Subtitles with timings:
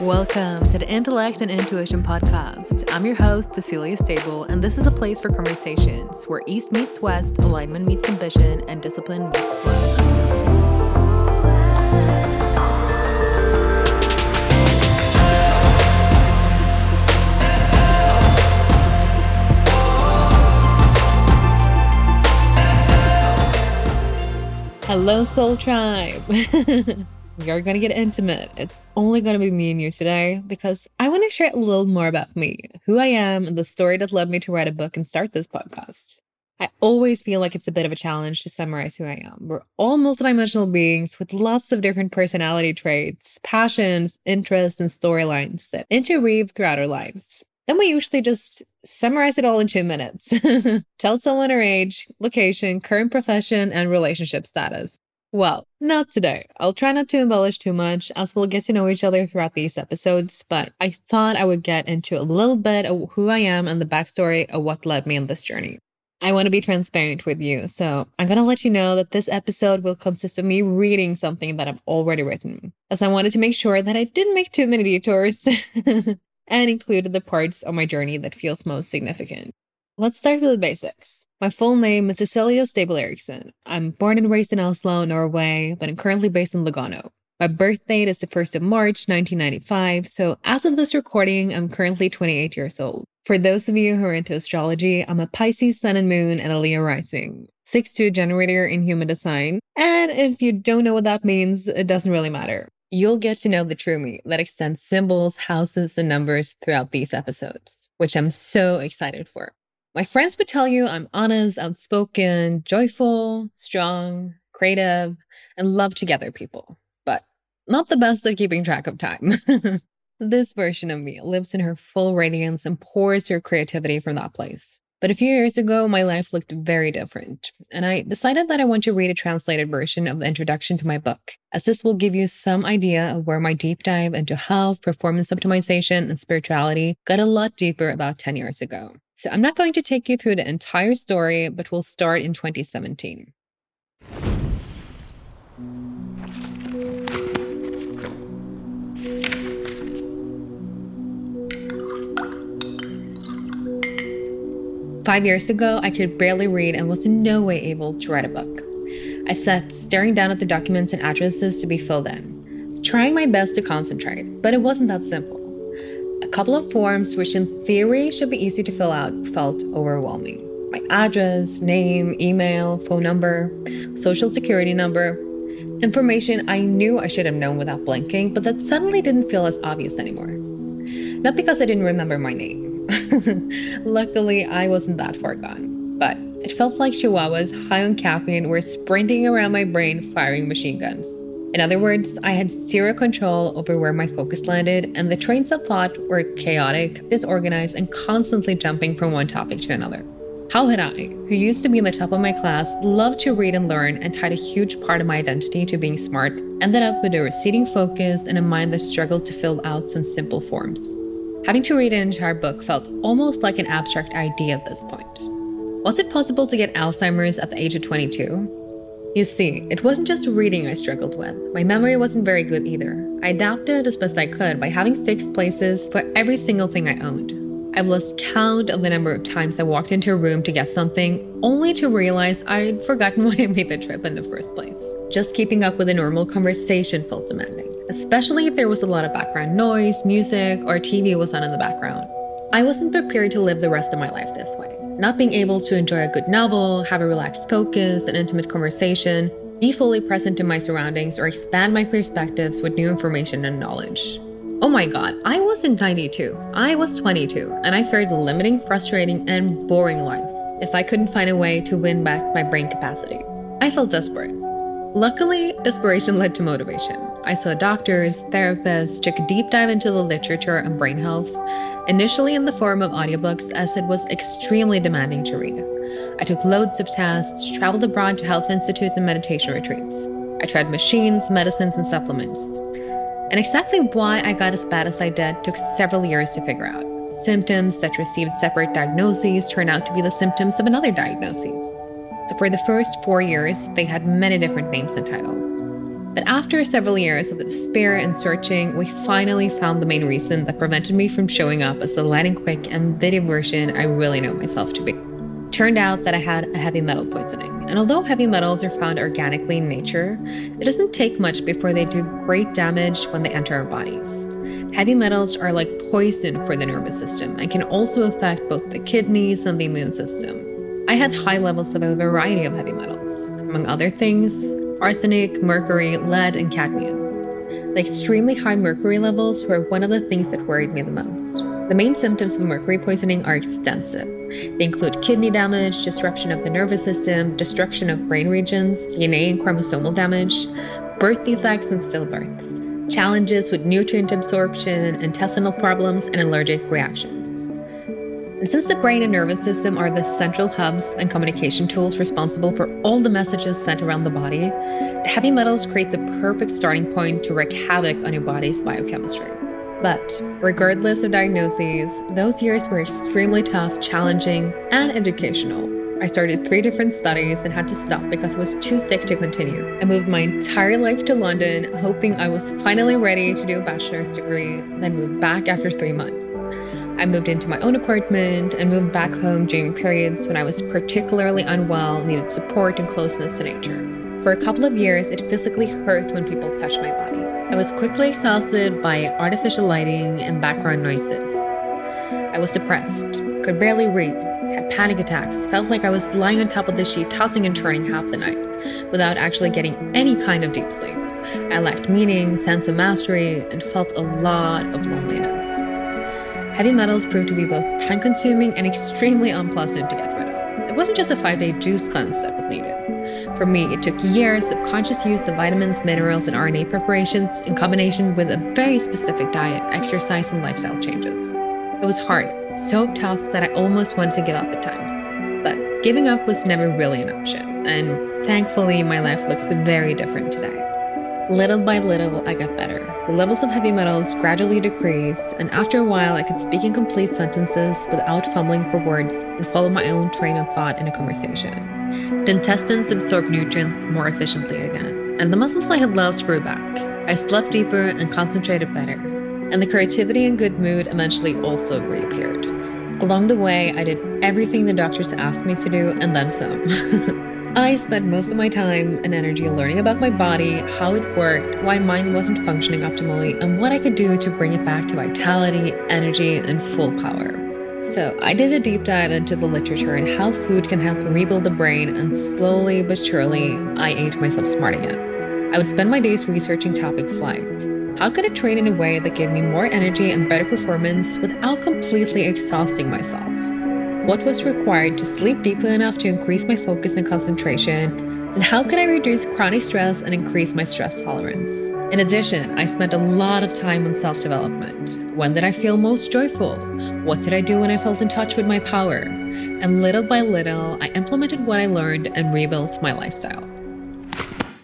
[0.00, 2.88] Welcome to the Intellect and Intuition Podcast.
[2.92, 7.02] I'm your host, Cecilie Stabell, and this is a place for conversations where East meets
[7.02, 9.74] West, alignment meets ambition, and discipline meets flow.
[24.86, 26.22] Hello, Soul Tribe.
[27.38, 28.50] we are going to get intimate.
[28.56, 31.56] It's only going to be me and you today because I want to share a
[31.56, 34.68] little more about me, who I am, and the story that led me to write
[34.68, 36.20] a book and start this podcast.
[36.60, 39.36] I always feel like it's a bit of a challenge to summarize who I am.
[39.42, 45.86] We're all multidimensional beings with lots of different personality traits, passions, interests, and storylines that
[45.88, 47.44] interweave throughout our lives.
[47.68, 50.32] Then we usually just summarize it all in two minutes.
[50.98, 54.98] Tell someone our age, location, current profession, and relationship status.
[55.30, 56.46] Well, not today.
[56.58, 59.52] I'll try not to embellish too much as we'll get to know each other throughout
[59.52, 63.38] these episodes, but I thought I would get into a little bit of who I
[63.38, 65.80] am and the backstory of what led me on this journey.
[66.22, 69.10] I want to be transparent with you, so I'm going to let you know that
[69.10, 73.32] this episode will consist of me reading something that I've already written, as I wanted
[73.32, 75.46] to make sure that I didn't make too many detours
[76.46, 79.52] and included the parts of my journey that feels most significant.
[79.98, 81.26] Let's start with the basics.
[81.40, 83.52] My full name is Cecilie Stabell Eriksson.
[83.64, 87.10] I'm born and raised in Oslo, Norway, but I'm currently based in Lugano.
[87.38, 91.68] My birth date is the 1st of March, 1995, so as of this recording, I'm
[91.68, 93.04] currently 28 years old.
[93.24, 96.50] For those of you who are into astrology, I'm a Pisces sun and moon and
[96.50, 99.60] a Leo rising, 6-2 generator in human design.
[99.76, 102.68] And if you don't know what that means, it doesn't really matter.
[102.90, 107.14] You'll get to know the true me that extends symbols, houses, and numbers throughout these
[107.14, 109.52] episodes, which I'm so excited for.
[109.98, 115.16] My friends would tell you I'm honest, outspoken, joyful, strong, creative,
[115.56, 117.24] and love to gather people, but
[117.66, 119.32] not the best at keeping track of time.
[120.20, 124.34] this version of me lives in her full radiance and pours her creativity from that
[124.34, 124.80] place.
[125.00, 128.66] But a few years ago, my life looked very different, and I decided that I
[128.66, 131.94] want to read a translated version of the introduction to my book, as this will
[131.94, 136.94] give you some idea of where my deep dive into health, performance optimization, and spirituality
[137.04, 138.92] got a lot deeper about 10 years ago.
[139.18, 142.32] So I'm not going to take you through the entire story, but we'll start in
[142.34, 143.32] 2017.
[155.04, 158.24] Five years ago, I could barely read and was in no way able to write
[158.24, 158.60] a book.
[159.28, 163.26] I sat staring down at the documents and addresses to be filled in, trying my
[163.26, 165.37] best to concentrate, but it wasn't that simple.
[166.28, 170.44] A couple of forms, which in theory should be easy to fill out, felt overwhelming.
[170.70, 173.50] My address, name, email, phone number,
[173.96, 175.16] social security number,
[175.80, 179.58] information I knew I should have known without blinking, but that suddenly didn't feel as
[179.64, 180.28] obvious anymore.
[181.22, 182.86] Not because I didn't remember my name.
[183.86, 185.96] Luckily, I wasn't that far gone.
[185.98, 190.78] But it felt like chihuahuas high on caffeine were sprinting around my brain firing machine
[190.78, 191.06] guns.
[191.54, 195.50] In other words, I had zero control over where my focus landed, and the trains
[195.50, 200.04] of thought were chaotic, disorganized, and constantly jumping from one topic to another.
[200.52, 203.34] How had I, who used to be in the top of my class, loved to
[203.34, 206.82] read and learn, and tied a huge part of my identity to being smart, ended
[206.82, 210.40] up with a receding focus and a mind that struggled to fill out some simple
[210.40, 210.98] forms?
[211.46, 215.18] Having to read an entire book felt almost like an abstract idea at this point.
[215.84, 218.57] Was it possible to get Alzheimer's at the age of 22?
[219.14, 221.34] You see, it wasn't just reading I struggled with.
[221.54, 223.04] My memory wasn't very good either.
[223.22, 227.00] I adapted as best I could by having fixed places for every single thing I
[227.00, 227.32] owned.
[227.74, 230.68] I've lost count of the number of times I walked into a room to get
[230.68, 234.84] something, only to realize I'd forgotten why I made the trip in the first place.
[235.10, 239.06] Just keeping up with a normal conversation felt demanding, especially if there was a lot
[239.06, 242.06] of background noise, music, or TV was on in the background.
[242.52, 244.77] I wasn't prepared to live the rest of my life this way.
[244.98, 249.30] Not being able to enjoy a good novel, have a relaxed focus, an intimate conversation,
[249.60, 254.18] be fully present in my surroundings, or expand my perspectives with new information and knowledge.
[254.60, 256.36] Oh my god, I wasn't 92.
[256.52, 260.28] I was 22, and I feared the limiting, frustrating, and boring life
[260.60, 263.20] if I couldn't find a way to win back my brain capacity.
[263.60, 264.34] I felt desperate.
[264.34, 267.07] Luckily, desperation led to motivation.
[267.24, 271.30] I saw doctors, therapists, took a deep dive into the literature on brain health,
[271.88, 275.64] initially in the form of audiobooks, as it was extremely demanding to read.
[276.20, 280.06] I took loads of tests, traveled abroad to health institutes and meditation retreats.
[280.40, 282.40] I tried machines, medicines, and supplements.
[283.30, 286.66] And exactly why I got as bad as I did took several years to figure
[286.66, 286.84] out.
[287.24, 291.76] Symptoms that received separate diagnoses turned out to be the symptoms of another diagnosis.
[292.28, 295.77] So, for the first four years, they had many different names and titles.
[296.18, 300.58] But after several years of despair and searching, we finally found the main reason that
[300.58, 304.20] prevented me from showing up as the light and quick and video version I really
[304.20, 304.94] know myself to be.
[305.52, 307.70] Turned out that I had a heavy metal poisoning.
[307.70, 311.84] And although heavy metals are found organically in nature, it doesn't take much before they
[311.84, 314.26] do great damage when they enter our bodies.
[314.74, 318.80] Heavy metals are like poison for the nervous system and can also affect both the
[318.80, 320.84] kidneys and the immune system.
[320.88, 325.96] I had high levels of a variety of heavy metals, among other things, arsenic, mercury,
[325.96, 327.08] lead, and cadmium.
[327.74, 331.44] The extremely high mercury levels were one of the things that worried me the most.
[331.68, 334.08] The main symptoms of mercury poisoning are extensive.
[334.58, 339.40] They include kidney damage, disruption of the nervous system, destruction of brain regions, DNA and
[339.40, 340.46] chromosomal damage,
[340.98, 347.37] birth defects, and stillbirths, challenges with nutrient absorption, intestinal problems, and allergic reactions.
[348.38, 352.54] And since the brain and nervous system are the central hubs and communication tools responsible
[352.54, 354.52] for all the messages sent around the body,
[355.04, 359.28] heavy metals create the perfect starting point to wreak havoc on your body's biochemistry.
[359.82, 365.68] But regardless of diagnoses, those years were extremely tough, challenging, and educational.
[366.00, 369.16] I started three different studies and had to stop because I was too sick to
[369.16, 369.76] continue.
[369.82, 373.64] I moved my entire life to London, hoping I was finally ready to do a
[373.64, 376.36] bachelor's degree, then moved back after three months.
[376.98, 380.60] I moved into my own apartment and moved back home during periods when I was
[380.60, 384.20] particularly unwell, needed support and closeness to nature.
[384.24, 387.20] For a couple of years, it physically hurt when people touched my body.
[387.20, 391.32] I was quickly exhausted by artificial lighting and background noises.
[391.36, 394.16] I was depressed, could barely read,
[394.52, 397.54] had panic attacks, felt like I was lying on top of the sheet, tossing and
[397.54, 398.38] turning half the night,
[398.90, 400.96] without actually getting any kind of deep sleep.
[401.52, 405.67] I lacked meaning, sense of mastery, and felt a lot of loneliness.
[406.58, 410.68] Heavy metals proved to be both time consuming and extremely unpleasant to get rid of.
[410.68, 412.74] It wasn't just a five day juice cleanse that was needed.
[413.36, 417.54] For me, it took years of conscious use of vitamins, minerals, and RNA preparations in
[417.54, 421.30] combination with a very specific diet, exercise, and lifestyle changes.
[421.30, 425.44] It was hard, so tough that I almost wanted to give up at times.
[425.44, 430.32] But giving up was never really an option, and thankfully, my life looks very different
[430.32, 430.77] today.
[431.30, 432.78] Little by little, I got better.
[433.06, 436.72] The levels of heavy metals gradually decreased, and after a while, I could speak in
[436.72, 440.90] complete sentences without fumbling for words and follow my own train of thought in a
[440.90, 441.52] conversation.
[442.24, 446.78] The intestines absorbed nutrients more efficiently again, and the muscles I had lost grew back.
[447.06, 452.46] I slept deeper and concentrated better, and the creativity and good mood eventually also reappeared.
[453.02, 456.64] Along the way, I did everything the doctors asked me to do and then some.
[457.56, 461.62] I spent most of my time and energy learning about my body, how it worked,
[461.64, 464.96] why mine wasn't functioning optimally, and what I could do to bring it back to
[464.96, 467.34] vitality, energy, and full power.
[467.84, 471.44] So, I did a deep dive into the literature and how food can help rebuild
[471.44, 475.54] the brain, and slowly but surely, I ate myself smart again.
[475.54, 477.46] I would spend my days researching topics like
[477.98, 481.18] how could I train in a way that gave me more energy and better performance
[481.18, 483.57] without completely exhausting myself?
[484.08, 487.92] What was required to sleep deeply enough to increase my focus and concentration,
[488.32, 491.52] and how could I reduce chronic stress and increase my stress tolerance.
[491.92, 494.96] In addition, I spent a lot of time on self development.
[495.14, 496.56] When did I feel most joyful?
[497.04, 498.96] What did I do when I felt in touch with my power?
[498.96, 503.46] And little by little, I implemented what I learned and rebuilt my lifestyle.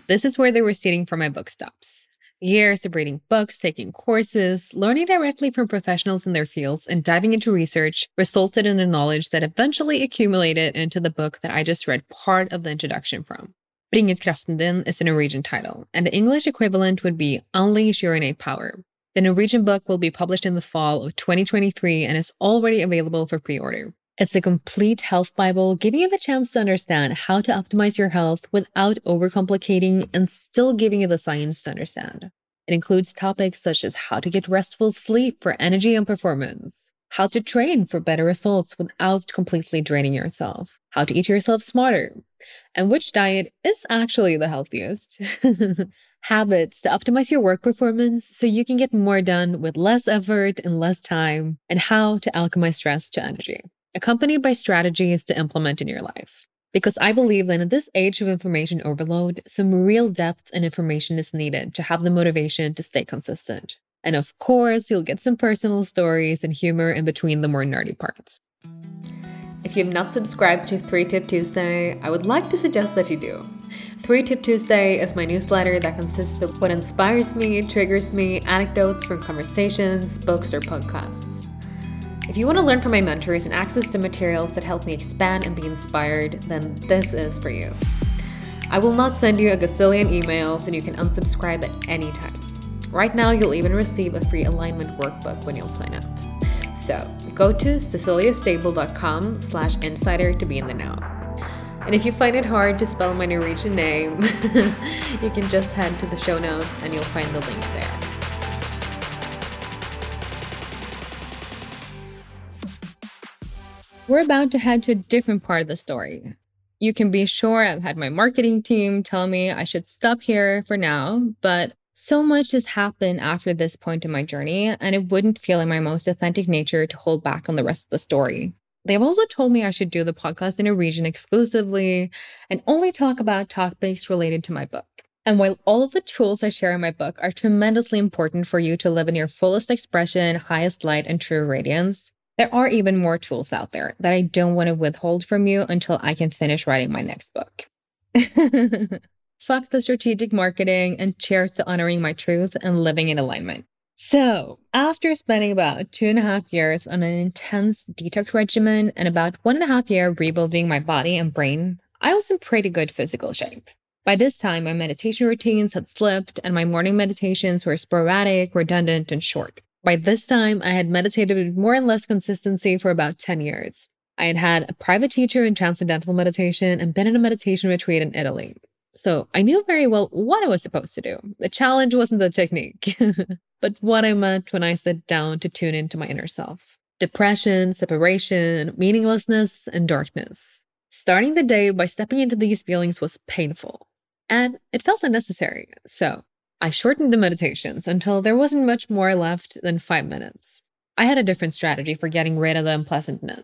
[0.06, 2.08] This is where the receding from my book stops.
[2.44, 7.32] Years of reading books, taking courses, learning directly from professionals in their fields, and diving
[7.32, 11.88] into research resulted in the knowledge that eventually accumulated into the book that I just
[11.88, 13.54] read part of the introduction from.
[13.90, 18.14] Bringet kraften din is a Norwegian title, and the English equivalent would be Unleash Your
[18.14, 18.84] Innate Power.
[19.14, 23.26] The Norwegian book will be published in the fall of 2023 and is already available
[23.26, 23.94] for pre order.
[24.16, 28.10] It's a complete health Bible, giving you the chance to understand how to optimize your
[28.10, 32.30] health without overcomplicating and still giving you the science to understand.
[32.68, 37.26] It includes topics such as how to get restful sleep for energy and performance, how
[37.26, 42.14] to train for better results without completely draining yourself, how to eat yourself smarter,
[42.72, 45.20] and which diet is actually the healthiest.
[46.20, 50.60] Habits to optimize your work performance so you can get more done with less effort
[50.64, 53.60] and less time, and how to alchemize stress to energy
[53.94, 56.46] accompanied by strategies to implement in your life.
[56.72, 61.18] Because I believe that in this age of information overload, some real depth and information
[61.18, 63.78] is needed to have the motivation to stay consistent.
[64.02, 67.96] And of course, you'll get some personal stories and humor in between the more nerdy
[67.96, 68.40] parts.
[69.62, 73.08] If you have not subscribed to 3 Tip Tuesday, I would like to suggest that
[73.08, 73.48] you do.
[74.00, 79.04] 3 Tip Tuesday is my newsletter that consists of what inspires me, triggers me, anecdotes
[79.04, 81.48] from conversations, books, or podcasts.
[82.34, 84.92] If you want to learn from my mentors and access the materials that help me
[84.92, 87.72] expand and be inspired, then this is for you.
[88.70, 92.32] I will not send you a gazillion emails and you can unsubscribe at any time.
[92.90, 96.02] Right now, you'll even receive a free alignment workbook when you'll sign up.
[96.76, 96.98] So
[97.36, 100.96] go to ceciliestabell.com slash insider to be in the know.
[101.82, 104.20] And if you find it hard to spell my Norwegian name,
[105.22, 108.13] you can just head to the show notes and you'll find the link there.
[114.06, 116.34] We're about to head to a different part of the story.
[116.78, 120.62] You can be sure I've had my marketing team tell me I should stop here
[120.66, 125.08] for now, but so much has happened after this point in my journey, and it
[125.08, 127.98] wouldn't feel in my most authentic nature to hold back on the rest of the
[127.98, 128.52] story.
[128.84, 132.10] They've also told me I should do the podcast in a region exclusively
[132.50, 134.84] and only talk about topics related to my book.
[135.24, 138.58] And while all of the tools I share in my book are tremendously important for
[138.58, 142.96] you to live in your fullest expression, highest light, and true radiance, there are even
[142.96, 146.30] more tools out there that I don't want to withhold from you until I can
[146.30, 147.68] finish writing my next book.
[149.38, 153.66] Fuck the strategic marketing and cheers to honoring my truth and living in alignment.
[153.96, 159.06] So, after spending about two and a half years on an intense detox regimen and
[159.06, 162.70] about one and a half year rebuilding my body and brain, I was in pretty
[162.70, 163.70] good physical shape.
[164.04, 169.12] By this time, my meditation routines had slipped and my morning meditations were sporadic, redundant,
[169.12, 169.60] and short.
[169.84, 173.90] By this time, I had meditated with more and less consistency for about 10 years.
[174.16, 178.00] I had had a private teacher in transcendental meditation and been in a meditation retreat
[178.00, 178.56] in Italy.
[178.94, 181.18] So I knew very well what I was supposed to do.
[181.38, 182.96] The challenge wasn't the technique,
[183.60, 187.74] but what I meant when I sat down to tune into my inner self depression,
[187.74, 190.62] separation, meaninglessness, and darkness.
[190.88, 193.88] Starting the day by stepping into these feelings was painful,
[194.30, 195.68] and it felt unnecessary.
[195.86, 196.22] So
[196.64, 200.62] I shortened the meditations until there wasn't much more left than five minutes.
[200.96, 203.42] I had a different strategy for getting rid of the unpleasantness.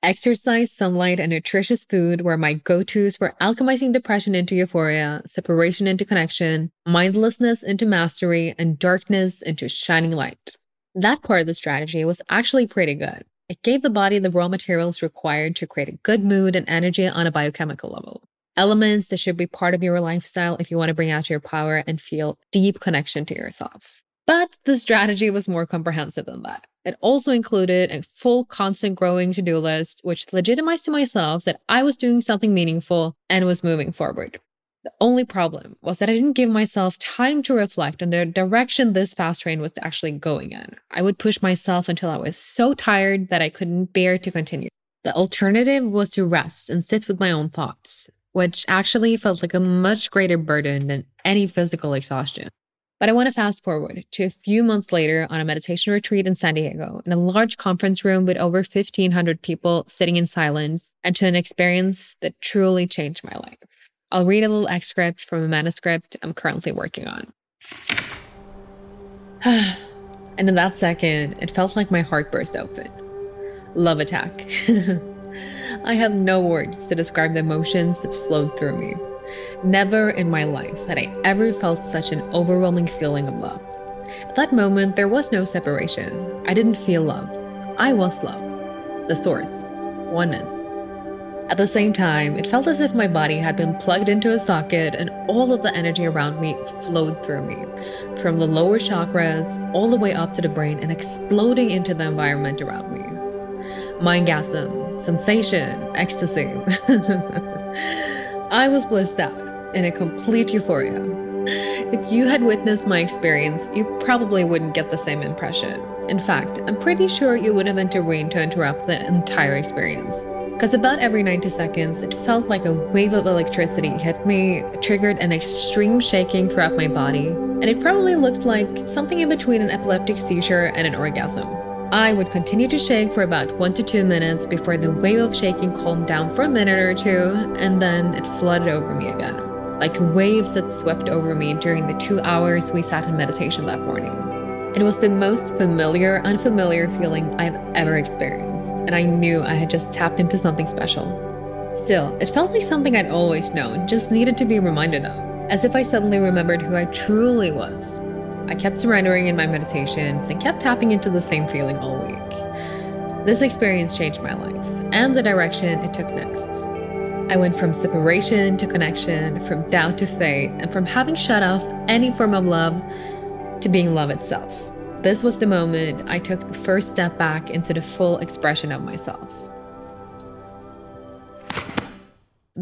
[0.00, 5.88] Exercise, sunlight, and nutritious food were my go tos for alchemizing depression into euphoria, separation
[5.88, 10.54] into connection, mindlessness into mastery, and darkness into shining light.
[10.94, 13.24] That part of the strategy was actually pretty good.
[13.48, 17.08] It gave the body the raw materials required to create a good mood and energy
[17.08, 18.22] on a biochemical level
[18.56, 21.40] elements that should be part of your lifestyle if you want to bring out your
[21.40, 24.02] power and feel deep connection to yourself.
[24.26, 26.66] But the strategy was more comprehensive than that.
[26.84, 31.60] It also included a full constant growing to do list, which legitimized to myself that
[31.68, 34.40] I was doing something meaningful and was moving forward.
[34.84, 38.92] The only problem was that I didn't give myself time to reflect on the direction
[38.92, 40.74] this fast train was actually going in.
[40.90, 44.68] I would push myself until I was so tired that I couldn't bear to continue.
[45.04, 49.54] The alternative was to rest and sit with my own thoughts, which actually felt like
[49.54, 52.48] a much greater burden than any physical exhaustion.
[53.02, 56.24] But I want to fast forward to a few months later on a meditation retreat
[56.24, 60.94] in San Diego in a large conference room with over 1,500 people sitting in silence
[61.02, 63.88] and to an experience that truly changed my life.
[64.12, 67.32] I'll read a little excerpt from a manuscript I'm currently working on.
[69.44, 72.88] and in that second, it felt like my heart burst open.
[73.74, 74.48] Love attack.
[75.84, 78.94] I have no words to describe the emotions that flowed through me.
[79.64, 83.62] Never in my life had I ever felt such an overwhelming feeling of love.
[84.28, 86.42] At that moment, there was no separation.
[86.46, 87.30] I didn't feel love.
[87.78, 88.40] I was love,
[89.08, 90.68] the source, oneness.
[91.48, 94.38] At the same time, it felt as if my body had been plugged into a
[94.38, 97.66] socket and all of the energy around me flowed through me,
[98.16, 102.06] from the lower chakras all the way up to the brain and exploding into the
[102.06, 103.11] environment around me.
[104.00, 106.46] Mindgasm, sensation, ecstasy.
[108.50, 111.02] I was blissed out in a complete euphoria.
[111.46, 115.80] If you had witnessed my experience, you probably wouldn't get the same impression.
[116.08, 120.24] In fact, I'm pretty sure you would have intervened to interrupt the entire experience.
[120.52, 125.18] Because about every 90 seconds, it felt like a wave of electricity hit me, triggered
[125.18, 129.70] an extreme shaking throughout my body, and it probably looked like something in between an
[129.70, 131.48] epileptic seizure and an orgasm.
[131.92, 135.36] I would continue to shake for about one to two minutes before the wave of
[135.36, 139.36] shaking calmed down for a minute or two, and then it flooded over me again,
[139.78, 143.82] like waves that swept over me during the two hours we sat in meditation that
[143.82, 144.14] morning.
[144.74, 149.68] It was the most familiar, unfamiliar feeling I've ever experienced, and I knew I had
[149.68, 151.04] just tapped into something special.
[151.76, 155.66] Still, it felt like something I'd always known, just needed to be reminded of, as
[155.66, 158.00] if I suddenly remembered who I truly was
[158.48, 163.26] I kept surrendering in my meditations and kept tapping into the same feeling all week.
[163.26, 166.48] This experience changed my life and the direction it took next.
[167.30, 171.64] I went from separation to connection, from doubt to faith, and from having shut off
[171.88, 172.82] any form of love
[173.60, 174.70] to being love itself.
[175.02, 178.82] This was the moment I took the first step back into the full expression of
[178.82, 179.51] myself.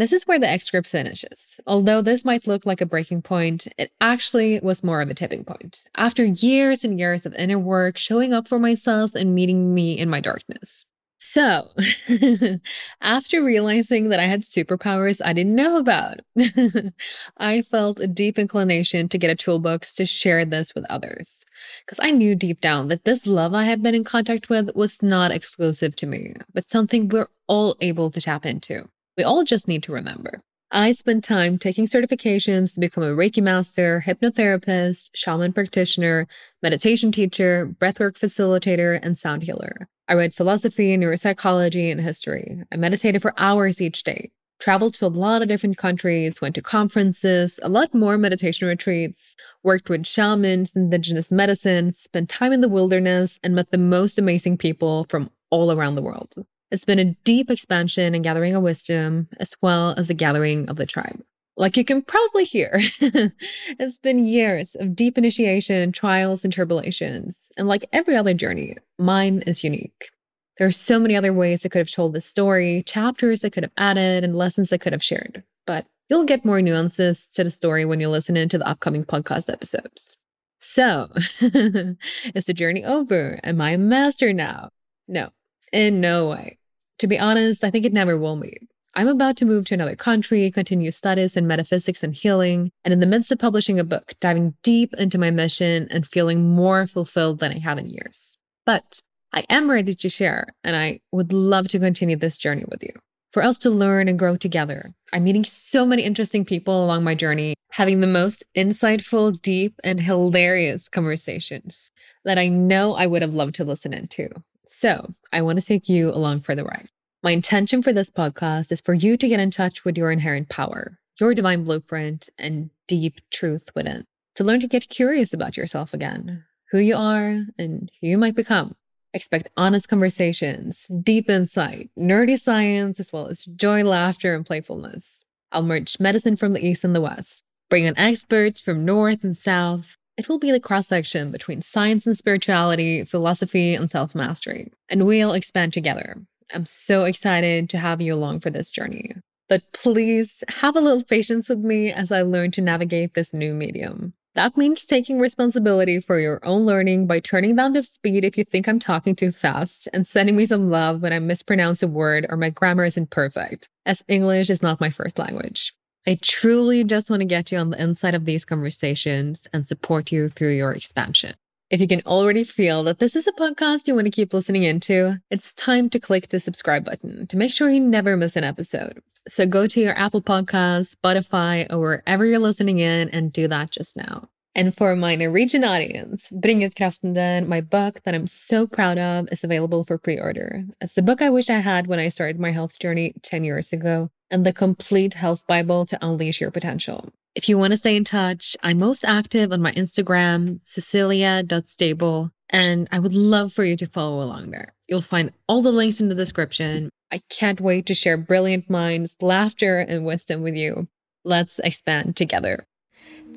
[0.00, 1.60] This is where the excerpt finishes.
[1.66, 5.44] Although this might look like a breaking point, it actually was more of a tipping
[5.44, 5.84] point.
[5.96, 10.08] After years and years of inner work, showing up for myself and meeting me in
[10.08, 10.86] my darkness.
[11.22, 11.68] So,
[13.02, 16.20] after realizing that I had superpowers I didn't know about,
[17.36, 21.44] I felt a deep inclination to get a toolbox to share this with others.
[21.84, 25.02] Because I knew deep down that this love I had been in contact with was
[25.02, 28.88] not exclusive to me, but something we're all able to tap into.
[29.20, 30.40] We all just need to remember.
[30.70, 36.26] I spent time taking certifications to become a Reiki master, hypnotherapist, shaman practitioner,
[36.62, 39.88] meditation teacher, breathwork facilitator, and sound healer.
[40.08, 42.62] I read philosophy, neuropsychology, and history.
[42.72, 46.62] I meditated for hours each day, traveled to a lot of different countries, went to
[46.62, 52.70] conferences, a lot more meditation retreats, worked with shamans, indigenous medicine, spent time in the
[52.70, 56.32] wilderness, and met the most amazing people from all around the world.
[56.70, 60.76] It's been a deep expansion and gathering of wisdom, as well as the gathering of
[60.76, 61.22] the tribe.
[61.56, 67.50] Like you can probably hear, it's been years of deep initiation, trials, and tribulations.
[67.58, 70.10] And like every other journey, mine is unique.
[70.58, 73.64] There are so many other ways I could have told this story, chapters I could
[73.64, 75.42] have added, and lessons I could have shared.
[75.66, 79.52] But you'll get more nuances to the story when you listen into the upcoming podcast
[79.52, 80.16] episodes.
[80.60, 83.40] So, is the journey over?
[83.42, 84.70] Am I a master now?
[85.08, 85.30] No,
[85.72, 86.59] in no way.
[87.00, 88.68] To be honest, I think it never will be.
[88.94, 93.00] I'm about to move to another country, continue studies in metaphysics and healing, and in
[93.00, 97.38] the midst of publishing a book, diving deep into my mission and feeling more fulfilled
[97.38, 98.36] than I have in years.
[98.66, 99.00] But
[99.32, 102.92] I am ready to share, and I would love to continue this journey with you.
[103.32, 104.90] For us to learn and grow together.
[105.10, 110.02] I'm meeting so many interesting people along my journey, having the most insightful, deep, and
[110.02, 111.92] hilarious conversations
[112.26, 114.28] that I know I would have loved to listen into.
[114.72, 116.90] So I want to take you along for the ride.
[117.24, 120.48] My intention for this podcast is for you to get in touch with your inherent
[120.48, 124.04] power, your divine blueprint, and deep truth within,
[124.36, 128.36] to learn to get curious about yourself again, who you are, and who you might
[128.36, 128.76] become.
[129.12, 135.24] Expect honest conversations, deep insight, nerdy science, as well as joy, laughter, and playfulness.
[135.50, 139.36] I'll merge medicine from the East and the West, bring in experts from North and
[139.36, 144.70] South, it will be the cross section between science and spirituality, philosophy and self mastery,
[144.90, 146.18] and we'll expand together.
[146.52, 149.14] I'm so excited to have you along for this journey.
[149.48, 153.54] But please have a little patience with me as I learn to navigate this new
[153.54, 154.12] medium.
[154.34, 158.44] That means taking responsibility for your own learning by turning down the speed if you
[158.44, 162.26] think I'm talking too fast and sending me some love when I mispronounce a word
[162.28, 165.72] or my grammar isn't perfect, as English is not my first language.
[166.06, 170.10] I truly just want to get you on the inside of these conversations and support
[170.10, 171.34] you through your expansion.
[171.68, 174.64] If you can already feel that this is a podcast you want to keep listening
[174.64, 178.44] into, it's time to click the subscribe button to make sure you never miss an
[178.44, 179.00] episode.
[179.28, 183.70] So go to your Apple Podcasts, Spotify, or wherever you're listening in and do that
[183.70, 184.28] just now.
[184.54, 189.84] And for my Norwegian audience, Bringetkraften, my book that I'm so proud of, is available
[189.84, 190.64] for pre order.
[190.80, 193.72] It's the book I wish I had when I started my health journey 10 years
[193.72, 197.12] ago, and the complete health Bible to unleash your potential.
[197.36, 202.88] If you want to stay in touch, I'm most active on my Instagram, cecilie.stabell, and
[202.90, 204.74] I would love for you to follow along there.
[204.88, 206.90] You'll find all the links in the description.
[207.12, 210.88] I can't wait to share brilliant minds, laughter, and wisdom with you.
[211.24, 212.66] Let's expand together.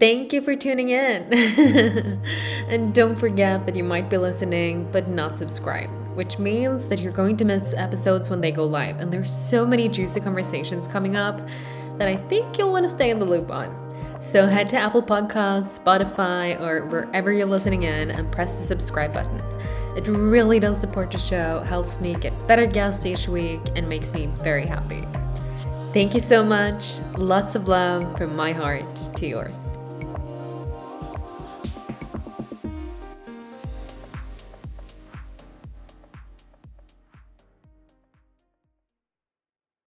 [0.03, 1.31] Thank you for tuning in.
[2.67, 7.13] and don't forget that you might be listening but not subscribed, which means that you're
[7.13, 8.99] going to miss episodes when they go live.
[8.99, 11.39] And there's so many juicy conversations coming up
[11.99, 13.73] that I think you'll want to stay in the loop on.
[14.21, 19.13] So head to Apple Podcasts, Spotify, or wherever you're listening in and press the subscribe
[19.13, 19.41] button.
[19.95, 24.11] It really does support the show, helps me get better guests each week, and makes
[24.11, 25.07] me very happy.
[25.93, 26.99] Thank you so much.
[27.17, 29.79] Lots of love from my heart to yours.